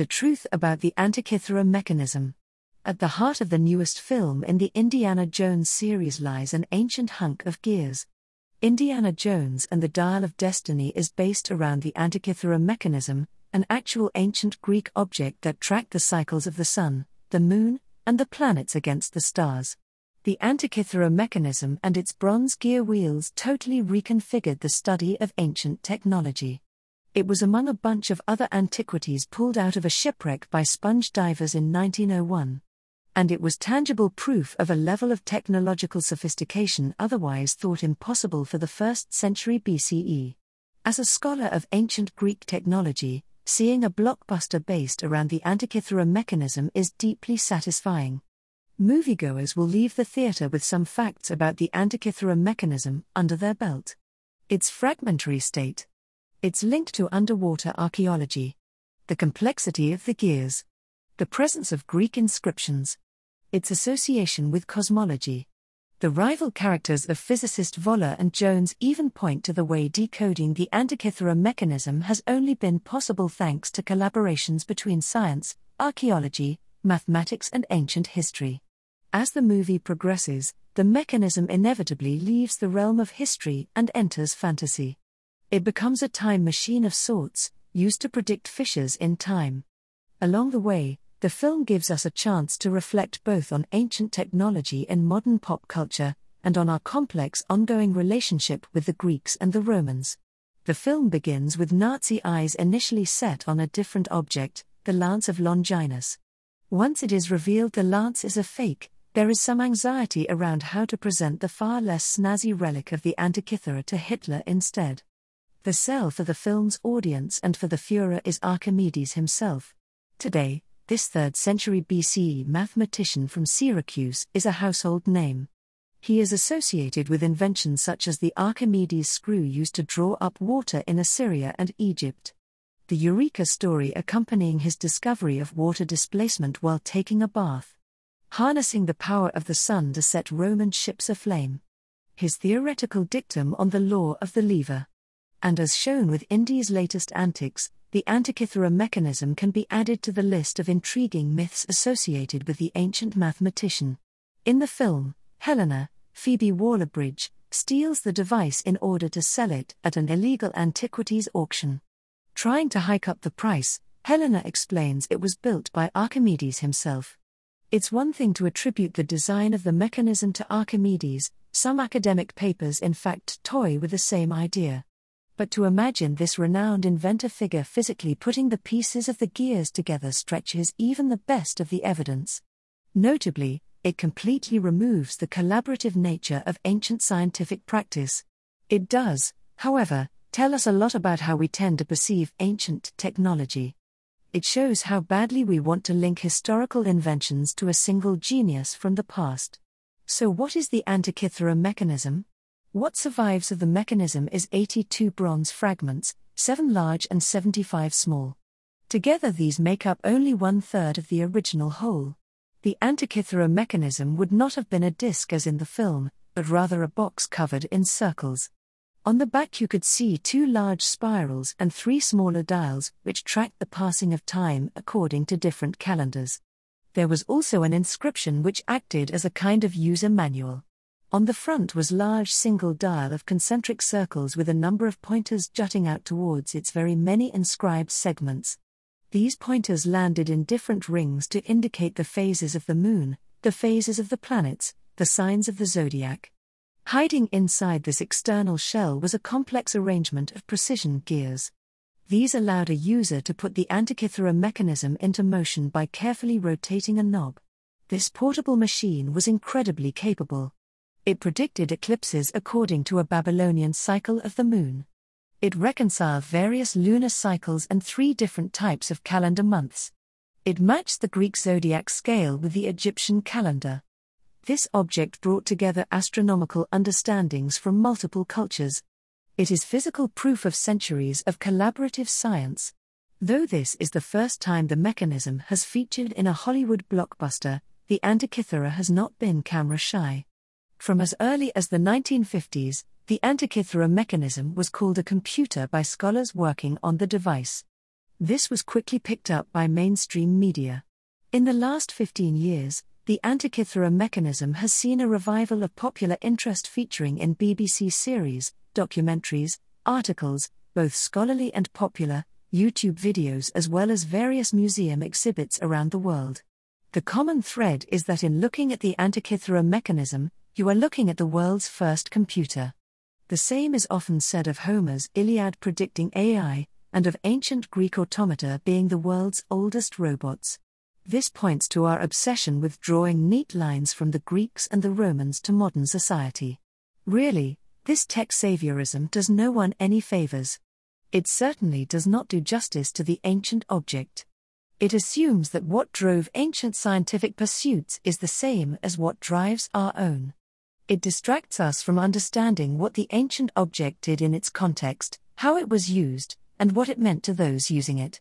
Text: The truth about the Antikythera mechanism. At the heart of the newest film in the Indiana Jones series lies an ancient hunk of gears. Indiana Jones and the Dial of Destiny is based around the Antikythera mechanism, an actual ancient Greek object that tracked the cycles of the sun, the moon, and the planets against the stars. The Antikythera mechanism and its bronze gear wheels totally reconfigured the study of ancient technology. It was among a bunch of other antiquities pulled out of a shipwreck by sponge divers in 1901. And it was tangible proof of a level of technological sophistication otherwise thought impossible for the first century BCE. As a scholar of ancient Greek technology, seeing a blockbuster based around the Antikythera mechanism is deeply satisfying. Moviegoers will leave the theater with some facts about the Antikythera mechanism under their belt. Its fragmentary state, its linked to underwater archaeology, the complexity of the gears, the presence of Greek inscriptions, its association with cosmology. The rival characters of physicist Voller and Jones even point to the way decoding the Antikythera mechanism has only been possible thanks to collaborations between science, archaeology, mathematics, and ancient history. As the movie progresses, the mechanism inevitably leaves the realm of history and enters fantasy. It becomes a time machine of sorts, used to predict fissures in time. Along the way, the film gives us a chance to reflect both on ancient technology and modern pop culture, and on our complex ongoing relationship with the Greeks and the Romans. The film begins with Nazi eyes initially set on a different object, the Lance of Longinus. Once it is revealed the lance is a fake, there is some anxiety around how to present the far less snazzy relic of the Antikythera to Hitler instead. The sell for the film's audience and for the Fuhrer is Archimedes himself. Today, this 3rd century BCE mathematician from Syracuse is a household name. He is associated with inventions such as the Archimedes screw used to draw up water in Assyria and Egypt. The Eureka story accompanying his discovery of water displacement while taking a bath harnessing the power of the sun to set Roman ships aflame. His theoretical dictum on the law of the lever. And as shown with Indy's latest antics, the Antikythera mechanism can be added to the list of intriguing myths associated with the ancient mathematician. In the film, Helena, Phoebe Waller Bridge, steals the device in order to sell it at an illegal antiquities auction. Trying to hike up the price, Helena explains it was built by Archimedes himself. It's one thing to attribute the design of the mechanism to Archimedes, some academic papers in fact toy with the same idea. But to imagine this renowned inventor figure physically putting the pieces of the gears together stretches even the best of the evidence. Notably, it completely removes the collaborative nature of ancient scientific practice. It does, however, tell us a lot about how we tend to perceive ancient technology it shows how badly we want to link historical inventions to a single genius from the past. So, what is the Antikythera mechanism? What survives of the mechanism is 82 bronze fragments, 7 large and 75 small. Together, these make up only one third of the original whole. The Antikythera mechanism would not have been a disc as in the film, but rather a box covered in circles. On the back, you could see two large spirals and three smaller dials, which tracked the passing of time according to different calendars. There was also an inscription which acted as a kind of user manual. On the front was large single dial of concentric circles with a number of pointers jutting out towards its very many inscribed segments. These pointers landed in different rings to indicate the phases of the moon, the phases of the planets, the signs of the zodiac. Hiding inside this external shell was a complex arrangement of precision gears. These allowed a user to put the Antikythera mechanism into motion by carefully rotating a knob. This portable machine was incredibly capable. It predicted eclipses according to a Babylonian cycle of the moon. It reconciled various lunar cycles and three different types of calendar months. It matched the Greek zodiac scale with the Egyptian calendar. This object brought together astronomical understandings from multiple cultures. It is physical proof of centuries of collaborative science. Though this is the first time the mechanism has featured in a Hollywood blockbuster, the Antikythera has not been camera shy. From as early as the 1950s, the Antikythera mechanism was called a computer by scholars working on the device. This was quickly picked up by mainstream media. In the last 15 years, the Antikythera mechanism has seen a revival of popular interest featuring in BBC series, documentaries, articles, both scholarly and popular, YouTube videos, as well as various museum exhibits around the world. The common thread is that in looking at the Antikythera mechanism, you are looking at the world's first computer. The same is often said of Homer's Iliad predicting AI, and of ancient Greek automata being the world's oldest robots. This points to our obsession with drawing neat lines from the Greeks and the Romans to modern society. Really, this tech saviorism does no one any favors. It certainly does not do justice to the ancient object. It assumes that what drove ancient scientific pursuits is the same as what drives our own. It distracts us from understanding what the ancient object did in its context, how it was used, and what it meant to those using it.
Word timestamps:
The 0.00 0.06
truth 0.06 0.46
about 0.50 0.80
the 0.80 0.94
Antikythera 0.96 1.62
mechanism. 1.62 2.34
At 2.86 3.00
the 3.00 3.20
heart 3.20 3.42
of 3.42 3.50
the 3.50 3.58
newest 3.58 4.00
film 4.00 4.42
in 4.44 4.56
the 4.56 4.72
Indiana 4.74 5.26
Jones 5.26 5.68
series 5.68 6.22
lies 6.22 6.54
an 6.54 6.64
ancient 6.72 7.10
hunk 7.10 7.44
of 7.44 7.60
gears. 7.60 8.06
Indiana 8.62 9.12
Jones 9.12 9.68
and 9.70 9.82
the 9.82 9.88
Dial 9.88 10.24
of 10.24 10.38
Destiny 10.38 10.88
is 10.96 11.12
based 11.12 11.50
around 11.50 11.82
the 11.82 11.92
Antikythera 11.96 12.58
mechanism, 12.58 13.28
an 13.52 13.66
actual 13.68 14.10
ancient 14.14 14.58
Greek 14.62 14.90
object 14.96 15.42
that 15.42 15.60
tracked 15.60 15.90
the 15.90 16.00
cycles 16.00 16.46
of 16.46 16.56
the 16.56 16.64
sun, 16.64 17.04
the 17.28 17.38
moon, 17.38 17.78
and 18.06 18.18
the 18.18 18.24
planets 18.24 18.74
against 18.74 19.12
the 19.12 19.20
stars. 19.20 19.76
The 20.24 20.38
Antikythera 20.40 21.12
mechanism 21.12 21.78
and 21.82 21.98
its 21.98 22.12
bronze 22.12 22.54
gear 22.54 22.82
wheels 22.82 23.32
totally 23.36 23.82
reconfigured 23.82 24.60
the 24.60 24.70
study 24.70 25.20
of 25.20 25.34
ancient 25.36 25.82
technology. 25.82 26.62
It 27.12 27.26
was 27.26 27.42
among 27.42 27.68
a 27.68 27.74
bunch 27.74 28.10
of 28.10 28.20
other 28.28 28.46
antiquities 28.52 29.26
pulled 29.26 29.58
out 29.58 29.74
of 29.74 29.84
a 29.84 29.90
shipwreck 29.90 30.48
by 30.48 30.62
sponge 30.62 31.12
divers 31.12 31.56
in 31.56 31.72
1901. 31.72 32.60
And 33.16 33.32
it 33.32 33.40
was 33.40 33.58
tangible 33.58 34.10
proof 34.10 34.54
of 34.60 34.70
a 34.70 34.76
level 34.76 35.10
of 35.10 35.24
technological 35.24 36.00
sophistication 36.02 36.94
otherwise 37.00 37.54
thought 37.54 37.82
impossible 37.82 38.44
for 38.44 38.58
the 38.58 38.68
first 38.68 39.12
century 39.12 39.58
BCE. 39.58 40.36
As 40.84 41.00
a 41.00 41.04
scholar 41.04 41.46
of 41.46 41.66
ancient 41.72 42.14
Greek 42.14 42.46
technology, 42.46 43.24
seeing 43.44 43.82
a 43.82 43.90
blockbuster 43.90 44.64
based 44.64 45.02
around 45.02 45.30
the 45.30 45.42
Antikythera 45.44 46.06
mechanism 46.06 46.70
is 46.74 46.92
deeply 46.92 47.36
satisfying. 47.36 48.20
Moviegoers 48.80 49.56
will 49.56 49.66
leave 49.66 49.96
the 49.96 50.04
theater 50.04 50.48
with 50.48 50.62
some 50.62 50.84
facts 50.84 51.28
about 51.28 51.56
the 51.56 51.70
Antikythera 51.74 52.38
mechanism 52.38 53.04
under 53.16 53.34
their 53.34 53.54
belt. 53.54 53.96
Its 54.48 54.70
fragmentary 54.70 55.40
state, 55.40 55.86
its 56.42 56.62
linked 56.62 56.94
to 56.94 57.08
underwater 57.12 57.74
archaeology, 57.76 58.56
the 59.08 59.16
complexity 59.16 59.92
of 59.92 60.04
the 60.06 60.14
gears, 60.14 60.64
the 61.18 61.26
presence 61.26 61.70
of 61.70 61.86
Greek 61.86 62.16
inscriptions, 62.16 62.96
its 63.52 63.70
association 63.70 64.50
with 64.50 64.66
cosmology. 64.66 65.46
The 65.98 66.08
rival 66.08 66.50
characters 66.50 67.06
of 67.10 67.18
physicist 67.18 67.78
Voller 67.78 68.16
and 68.18 68.32
Jones 68.32 68.74
even 68.80 69.10
point 69.10 69.44
to 69.44 69.52
the 69.52 69.66
way 69.66 69.86
decoding 69.88 70.54
the 70.54 70.70
Antikythera 70.72 71.36
mechanism 71.36 72.02
has 72.02 72.22
only 72.26 72.54
been 72.54 72.80
possible 72.80 73.28
thanks 73.28 73.70
to 73.72 73.82
collaborations 73.82 74.66
between 74.66 75.02
science, 75.02 75.56
archaeology, 75.78 76.58
mathematics, 76.82 77.50
and 77.52 77.66
ancient 77.68 78.06
history. 78.06 78.62
As 79.12 79.32
the 79.32 79.42
movie 79.42 79.78
progresses, 79.78 80.54
the 80.74 80.84
mechanism 80.84 81.50
inevitably 81.50 82.18
leaves 82.18 82.56
the 82.56 82.68
realm 82.70 82.98
of 82.98 83.10
history 83.10 83.68
and 83.76 83.90
enters 83.94 84.32
fantasy. 84.32 84.96
It 85.50 85.64
becomes 85.64 86.00
a 86.00 86.08
time 86.08 86.44
machine 86.44 86.84
of 86.84 86.94
sorts, 86.94 87.50
used 87.72 88.00
to 88.02 88.08
predict 88.08 88.46
fissures 88.46 88.94
in 88.94 89.16
time. 89.16 89.64
Along 90.20 90.50
the 90.50 90.60
way, 90.60 91.00
the 91.18 91.28
film 91.28 91.64
gives 91.64 91.90
us 91.90 92.06
a 92.06 92.10
chance 92.10 92.56
to 92.58 92.70
reflect 92.70 93.24
both 93.24 93.52
on 93.52 93.66
ancient 93.72 94.12
technology 94.12 94.88
and 94.88 95.04
modern 95.04 95.40
pop 95.40 95.66
culture, 95.66 96.14
and 96.44 96.56
on 96.56 96.68
our 96.68 96.78
complex 96.78 97.42
ongoing 97.50 97.92
relationship 97.92 98.64
with 98.72 98.86
the 98.86 98.92
Greeks 98.92 99.34
and 99.40 99.52
the 99.52 99.60
Romans. 99.60 100.16
The 100.66 100.74
film 100.74 101.08
begins 101.08 101.58
with 101.58 101.72
Nazi 101.72 102.20
eyes 102.24 102.54
initially 102.54 103.04
set 103.04 103.48
on 103.48 103.58
a 103.58 103.66
different 103.66 104.06
object, 104.12 104.64
the 104.84 104.92
Lance 104.92 105.28
of 105.28 105.40
Longinus. 105.40 106.16
Once 106.70 107.02
it 107.02 107.10
is 107.10 107.28
revealed 107.28 107.72
the 107.72 107.82
lance 107.82 108.24
is 108.24 108.36
a 108.36 108.44
fake, 108.44 108.92
there 109.14 109.28
is 109.28 109.40
some 109.40 109.60
anxiety 109.60 110.26
around 110.28 110.62
how 110.62 110.84
to 110.84 110.96
present 110.96 111.40
the 111.40 111.48
far 111.48 111.80
less 111.80 112.16
snazzy 112.16 112.52
relic 112.52 112.92
of 112.92 113.02
the 113.02 113.16
Antikythera 113.18 113.84
to 113.86 113.96
Hitler 113.96 114.44
instead. 114.46 115.02
The 115.62 115.72
sell 115.72 116.10
for 116.10 116.24
the 116.24 116.34
film's 116.34 116.78
audience 116.82 117.38
and 117.42 117.56
for 117.56 117.66
the 117.66 117.76
Fuhrer 117.76 118.20
is 118.24 118.38
Archimedes 118.42 119.12
himself. 119.12 119.74
Today, 120.18 120.62
this 120.86 121.08
3rd 121.08 121.36
century 121.36 121.82
BCE 121.82 122.46
mathematician 122.46 123.28
from 123.28 123.44
Syracuse 123.44 124.26
is 124.32 124.46
a 124.46 124.52
household 124.52 125.06
name. 125.06 125.48
He 126.00 126.20
is 126.20 126.32
associated 126.32 127.08
with 127.08 127.22
inventions 127.22 127.82
such 127.82 128.08
as 128.08 128.18
the 128.18 128.32
Archimedes 128.36 129.10
screw 129.10 129.42
used 129.42 129.74
to 129.74 129.82
draw 129.82 130.16
up 130.20 130.40
water 130.40 130.82
in 130.86 130.98
Assyria 130.98 131.54
and 131.58 131.72
Egypt. 131.76 132.32
The 132.88 132.96
Eureka 132.96 133.44
story 133.44 133.92
accompanying 133.94 134.60
his 134.60 134.76
discovery 134.76 135.38
of 135.38 135.56
water 135.56 135.84
displacement 135.84 136.62
while 136.62 136.78
taking 136.78 137.22
a 137.22 137.28
bath 137.28 137.76
harnessing 138.34 138.86
the 138.86 138.94
power 138.94 139.30
of 139.30 139.46
the 139.46 139.54
sun 139.54 139.92
to 139.92 140.00
set 140.00 140.30
Roman 140.30 140.70
ships 140.70 141.08
aflame. 141.08 141.60
His 142.14 142.36
theoretical 142.36 143.04
dictum 143.04 143.56
on 143.58 143.70
the 143.70 143.80
law 143.80 144.16
of 144.20 144.34
the 144.34 144.42
lever. 144.42 144.86
And 145.42 145.58
as 145.58 145.74
shown 145.74 146.08
with 146.08 146.24
Indy's 146.28 146.70
latest 146.70 147.12
antics, 147.14 147.70
the 147.92 148.04
Antikythera 148.06 148.70
mechanism 148.70 149.34
can 149.34 149.50
be 149.50 149.66
added 149.70 150.02
to 150.02 150.12
the 150.12 150.22
list 150.22 150.58
of 150.58 150.68
intriguing 150.68 151.34
myths 151.34 151.66
associated 151.68 152.46
with 152.46 152.58
the 152.58 152.70
ancient 152.74 153.16
mathematician. 153.16 153.98
In 154.44 154.58
the 154.58 154.66
film, 154.66 155.14
Helena, 155.38 155.88
Phoebe 156.12 156.52
Waller 156.52 156.86
Bridge, 156.86 157.32
steals 157.50 158.00
the 158.00 158.12
device 158.12 158.60
in 158.60 158.78
order 158.80 159.08
to 159.08 159.22
sell 159.22 159.50
it 159.50 159.74
at 159.82 159.96
an 159.96 160.08
illegal 160.08 160.52
antiquities 160.54 161.28
auction. 161.34 161.80
Trying 162.34 162.68
to 162.70 162.80
hike 162.80 163.08
up 163.08 163.22
the 163.22 163.30
price, 163.30 163.80
Helena 164.04 164.42
explains 164.44 165.06
it 165.10 165.20
was 165.20 165.36
built 165.36 165.72
by 165.72 165.90
Archimedes 165.94 166.60
himself. 166.60 167.16
It's 167.72 167.90
one 167.90 168.12
thing 168.12 168.34
to 168.34 168.46
attribute 168.46 168.94
the 168.94 169.04
design 169.04 169.54
of 169.54 169.62
the 169.62 169.72
mechanism 169.72 170.32
to 170.34 170.46
Archimedes, 170.52 171.30
some 171.50 171.80
academic 171.80 172.34
papers 172.34 172.78
in 172.78 172.94
fact 172.94 173.42
toy 173.42 173.78
with 173.78 173.90
the 173.90 173.98
same 173.98 174.32
idea. 174.32 174.84
But 175.40 175.50
to 175.52 175.64
imagine 175.64 176.16
this 176.16 176.38
renowned 176.38 176.84
inventor 176.84 177.30
figure 177.30 177.64
physically 177.64 178.14
putting 178.14 178.50
the 178.50 178.58
pieces 178.58 179.08
of 179.08 179.16
the 179.16 179.26
gears 179.26 179.70
together 179.70 180.12
stretches 180.12 180.74
even 180.76 181.08
the 181.08 181.16
best 181.16 181.60
of 181.60 181.70
the 181.70 181.82
evidence. 181.82 182.42
Notably, 182.94 183.62
it 183.82 183.96
completely 183.96 184.58
removes 184.58 185.16
the 185.16 185.26
collaborative 185.26 185.96
nature 185.96 186.42
of 186.44 186.58
ancient 186.66 187.00
scientific 187.00 187.64
practice. 187.64 188.22
It 188.68 188.86
does, 188.86 189.32
however, 189.56 190.10
tell 190.30 190.54
us 190.54 190.66
a 190.66 190.72
lot 190.72 190.94
about 190.94 191.20
how 191.20 191.36
we 191.36 191.48
tend 191.48 191.78
to 191.78 191.86
perceive 191.86 192.34
ancient 192.38 192.92
technology 192.98 193.76
it 194.34 194.44
shows 194.44 194.82
how 194.82 195.00
badly 195.00 195.42
we 195.42 195.58
want 195.58 195.84
to 195.84 195.94
link 195.94 196.18
historical 196.18 196.86
inventions 196.86 197.54
to 197.54 197.68
a 197.68 197.72
single 197.72 198.16
genius 198.16 198.74
from 198.74 198.94
the 198.94 199.04
past. 199.04 199.58
So, 200.04 200.28
what 200.28 200.54
is 200.54 200.68
the 200.68 200.84
Antikythera 200.86 201.56
mechanism? 201.56 202.26
What 202.72 202.96
survives 202.96 203.50
of 203.50 203.58
the 203.58 203.66
mechanism 203.66 204.28
is 204.30 204.46
82 204.52 205.10
bronze 205.10 205.50
fragments, 205.50 206.14
7 206.36 206.72
large 206.72 207.04
and 207.10 207.20
75 207.20 207.92
small. 207.92 208.36
Together, 208.88 209.32
these 209.32 209.58
make 209.58 209.86
up 209.86 209.98
only 210.04 210.34
one 210.34 210.60
third 210.60 210.96
of 210.96 211.08
the 211.08 211.24
original 211.24 211.70
whole. 211.70 212.14
The 212.62 212.78
Antikythera 212.80 213.50
mechanism 213.50 214.16
would 214.16 214.30
not 214.30 214.54
have 214.54 214.70
been 214.70 214.84
a 214.84 214.92
disc 214.92 215.32
as 215.32 215.48
in 215.48 215.58
the 215.58 215.66
film, 215.66 216.12
but 216.36 216.48
rather 216.48 216.84
a 216.84 216.88
box 216.88 217.26
covered 217.26 217.64
in 217.72 217.84
circles. 217.84 218.50
On 219.04 219.18
the 219.18 219.26
back, 219.26 219.60
you 219.60 219.66
could 219.66 219.84
see 219.84 220.16
two 220.16 220.46
large 220.46 220.82
spirals 220.82 221.56
and 221.58 221.74
three 221.74 221.98
smaller 221.98 222.44
dials, 222.44 222.92
which 223.02 223.24
tracked 223.24 223.58
the 223.58 223.66
passing 223.66 224.14
of 224.14 224.24
time 224.24 224.70
according 224.76 225.26
to 225.26 225.36
different 225.36 225.80
calendars. 225.80 226.40
There 226.94 227.08
was 227.08 227.24
also 227.24 227.64
an 227.64 227.72
inscription 227.72 228.44
which 228.44 228.62
acted 228.68 229.10
as 229.10 229.24
a 229.24 229.30
kind 229.30 229.64
of 229.64 229.74
user 229.74 230.08
manual. 230.08 230.62
On 231.12 231.24
the 231.24 231.34
front 231.34 231.74
was 231.74 231.90
large 231.90 232.30
single 232.32 232.72
dial 232.72 233.12
of 233.12 233.26
concentric 233.26 233.82
circles 233.82 234.36
with 234.36 234.48
a 234.48 234.54
number 234.54 234.86
of 234.86 235.02
pointers 235.02 235.48
jutting 235.48 235.88
out 235.88 236.04
towards 236.04 236.54
its 236.54 236.70
very 236.70 236.94
many 236.94 237.34
inscribed 237.34 237.90
segments. 237.90 238.58
These 239.10 239.34
pointers 239.34 239.86
landed 239.86 240.30
in 240.30 240.44
different 240.44 240.88
rings 240.88 241.26
to 241.30 241.42
indicate 241.46 241.96
the 241.96 242.04
phases 242.04 242.54
of 242.54 242.64
the 242.66 242.76
moon, 242.76 243.18
the 243.42 243.50
phases 243.50 243.98
of 243.98 244.08
the 244.08 244.16
planets, 244.16 244.72
the 244.98 245.04
signs 245.04 245.48
of 245.48 245.58
the 245.58 245.66
zodiac. 245.66 246.30
Hiding 246.86 247.26
inside 247.32 247.82
this 247.82 248.00
external 248.00 248.56
shell 248.56 249.00
was 249.00 249.12
a 249.12 249.18
complex 249.18 249.74
arrangement 249.74 250.30
of 250.36 250.46
precision 250.46 251.02
gears. 251.04 251.50
These 252.06 252.36
allowed 252.36 252.70
a 252.70 252.74
user 252.76 253.20
to 253.22 253.34
put 253.34 253.56
the 253.56 253.66
Antikythera 253.68 254.32
mechanism 254.32 254.96
into 255.00 255.24
motion 255.24 255.70
by 255.70 255.86
carefully 255.86 256.38
rotating 256.38 257.00
a 257.00 257.02
knob. 257.02 257.40
This 257.88 258.08
portable 258.08 258.54
machine 258.54 259.12
was 259.12 259.26
incredibly 259.26 259.90
capable. 259.90 260.54
It 261.06 261.18
predicted 261.18 261.72
eclipses 261.72 262.30
according 262.34 262.84
to 262.84 262.98
a 262.98 263.04
Babylonian 263.04 263.72
cycle 263.72 264.20
of 264.20 264.36
the 264.36 264.44
moon. 264.44 264.84
It 265.40 265.56
reconciled 265.56 266.24
various 266.24 266.76
lunar 266.76 267.08
cycles 267.08 267.66
and 267.70 267.82
three 267.82 268.12
different 268.12 268.52
types 268.52 268.90
of 268.90 269.02
calendar 269.02 269.42
months. 269.42 269.92
It 270.44 270.60
matched 270.60 271.00
the 271.00 271.08
Greek 271.08 271.38
zodiac 271.38 271.88
scale 271.88 272.36
with 272.36 272.52
the 272.52 272.66
Egyptian 272.66 273.22
calendar. 273.22 273.82
This 274.44 274.68
object 274.74 275.22
brought 275.22 275.46
together 275.46 275.86
astronomical 275.90 276.68
understandings 276.70 277.56
from 277.56 277.78
multiple 277.78 278.26
cultures. 278.26 278.82
It 279.38 279.50
is 279.50 279.64
physical 279.64 280.08
proof 280.08 280.44
of 280.44 280.54
centuries 280.54 281.22
of 281.22 281.38
collaborative 281.38 282.08
science. 282.08 282.74
Though 283.22 283.46
this 283.46 283.74
is 283.80 283.92
the 283.92 284.02
first 284.02 284.42
time 284.42 284.66
the 284.66 284.76
mechanism 284.76 285.38
has 285.46 285.64
featured 285.64 286.12
in 286.12 286.26
a 286.26 286.34
Hollywood 286.34 286.84
blockbuster, 286.90 287.62
the 287.86 288.00
Antikythera 288.02 288.70
has 288.72 288.90
not 288.90 289.18
been 289.18 289.42
camera 289.42 289.78
shy. 289.78 290.26
From 290.80 291.02
as 291.02 291.14
early 291.20 291.54
as 291.54 291.68
the 291.68 291.76
1950s, 291.76 292.84
the 293.06 293.20
Antikythera 293.22 293.90
mechanism 293.90 294.54
was 294.54 294.70
called 294.70 294.96
a 294.96 295.02
computer 295.02 295.66
by 295.66 295.82
scholars 295.82 296.34
working 296.34 296.78
on 296.82 296.96
the 296.96 297.06
device. 297.06 297.64
This 298.18 298.48
was 298.48 298.62
quickly 298.62 298.98
picked 298.98 299.30
up 299.30 299.46
by 299.52 299.66
mainstream 299.66 300.40
media. 300.40 300.84
In 301.32 301.44
the 301.44 301.52
last 301.52 301.92
15 301.92 302.34
years, 302.34 302.82
the 303.04 303.20
Antikythera 303.22 303.92
mechanism 303.92 304.54
has 304.54 304.72
seen 304.72 305.02
a 305.02 305.06
revival 305.06 305.62
of 305.62 305.76
popular 305.76 306.16
interest 306.22 306.66
featuring 306.66 307.18
in 307.18 307.36
BBC 307.36 307.92
series, 307.92 308.54
documentaries, 308.74 309.58
articles, 309.84 310.48
both 310.74 310.94
scholarly 310.94 311.52
and 311.52 311.70
popular, 311.74 312.24
YouTube 312.54 312.94
videos, 312.94 313.50
as 313.54 313.68
well 313.68 313.90
as 313.90 314.04
various 314.04 314.54
museum 314.54 315.02
exhibits 315.02 315.58
around 315.60 315.90
the 315.90 315.98
world. 315.98 316.40
The 316.92 317.02
common 317.02 317.42
thread 317.42 317.84
is 317.92 318.04
that 318.04 318.24
in 318.24 318.40
looking 318.40 318.72
at 318.72 318.80
the 318.80 318.96
Antikythera 318.98 319.62
mechanism, 319.62 320.30
you 320.56 320.68
are 320.68 320.74
looking 320.74 321.08
at 321.08 321.16
the 321.16 321.26
world's 321.26 321.68
first 321.68 322.10
computer. 322.10 322.74
The 323.28 323.36
same 323.36 323.74
is 323.74 323.86
often 323.88 324.20
said 324.20 324.48
of 324.48 324.58
Homer's 324.58 325.08
Iliad 325.14 325.60
predicting 325.60 326.10
AI, 326.16 326.66
and 326.92 327.06
of 327.06 327.16
ancient 327.22 327.70
Greek 327.70 327.98
automata 327.98 328.60
being 328.64 328.88
the 328.88 328.98
world's 328.98 329.44
oldest 329.50 329.98
robots. 329.98 330.58
This 331.06 331.28
points 331.28 331.68
to 331.68 331.84
our 331.84 332.00
obsession 332.00 332.60
with 332.60 332.80
drawing 332.80 333.28
neat 333.28 333.54
lines 333.54 333.92
from 333.92 334.10
the 334.10 334.18
Greeks 334.18 334.66
and 334.66 334.82
the 334.82 334.90
Romans 334.90 335.40
to 335.42 335.52
modern 335.52 335.86
society. 335.86 336.58
Really, 337.06 337.58
this 337.84 338.04
tech 338.04 338.30
saviorism 338.30 339.10
does 339.10 339.30
no 339.30 339.50
one 339.50 339.74
any 339.78 340.00
favors. 340.00 340.58
It 341.12 341.28
certainly 341.28 341.84
does 341.84 342.06
not 342.06 342.28
do 342.28 342.40
justice 342.40 342.90
to 342.92 343.04
the 343.04 343.20
ancient 343.24 343.64
object. 343.68 344.26
It 344.80 344.94
assumes 344.94 345.50
that 345.50 345.64
what 345.64 345.92
drove 345.92 346.28
ancient 346.34 346.74
scientific 346.74 347.36
pursuits 347.36 348.00
is 348.02 348.18
the 348.18 348.28
same 348.28 348.78
as 348.82 348.98
what 348.98 349.20
drives 349.20 349.70
our 349.72 349.92
own. 349.96 350.34
It 350.90 351.00
distracts 351.00 351.60
us 351.60 351.84
from 351.84 352.00
understanding 352.00 352.76
what 352.76 352.94
the 352.94 353.06
ancient 353.12 353.52
object 353.54 354.00
did 354.00 354.20
in 354.20 354.34
its 354.34 354.50
context, 354.50 355.20
how 355.36 355.56
it 355.56 355.68
was 355.68 355.88
used, 355.88 356.34
and 356.58 356.72
what 356.72 356.88
it 356.88 356.98
meant 356.98 357.22
to 357.22 357.32
those 357.32 357.70
using 357.70 357.98
it. 357.98 358.20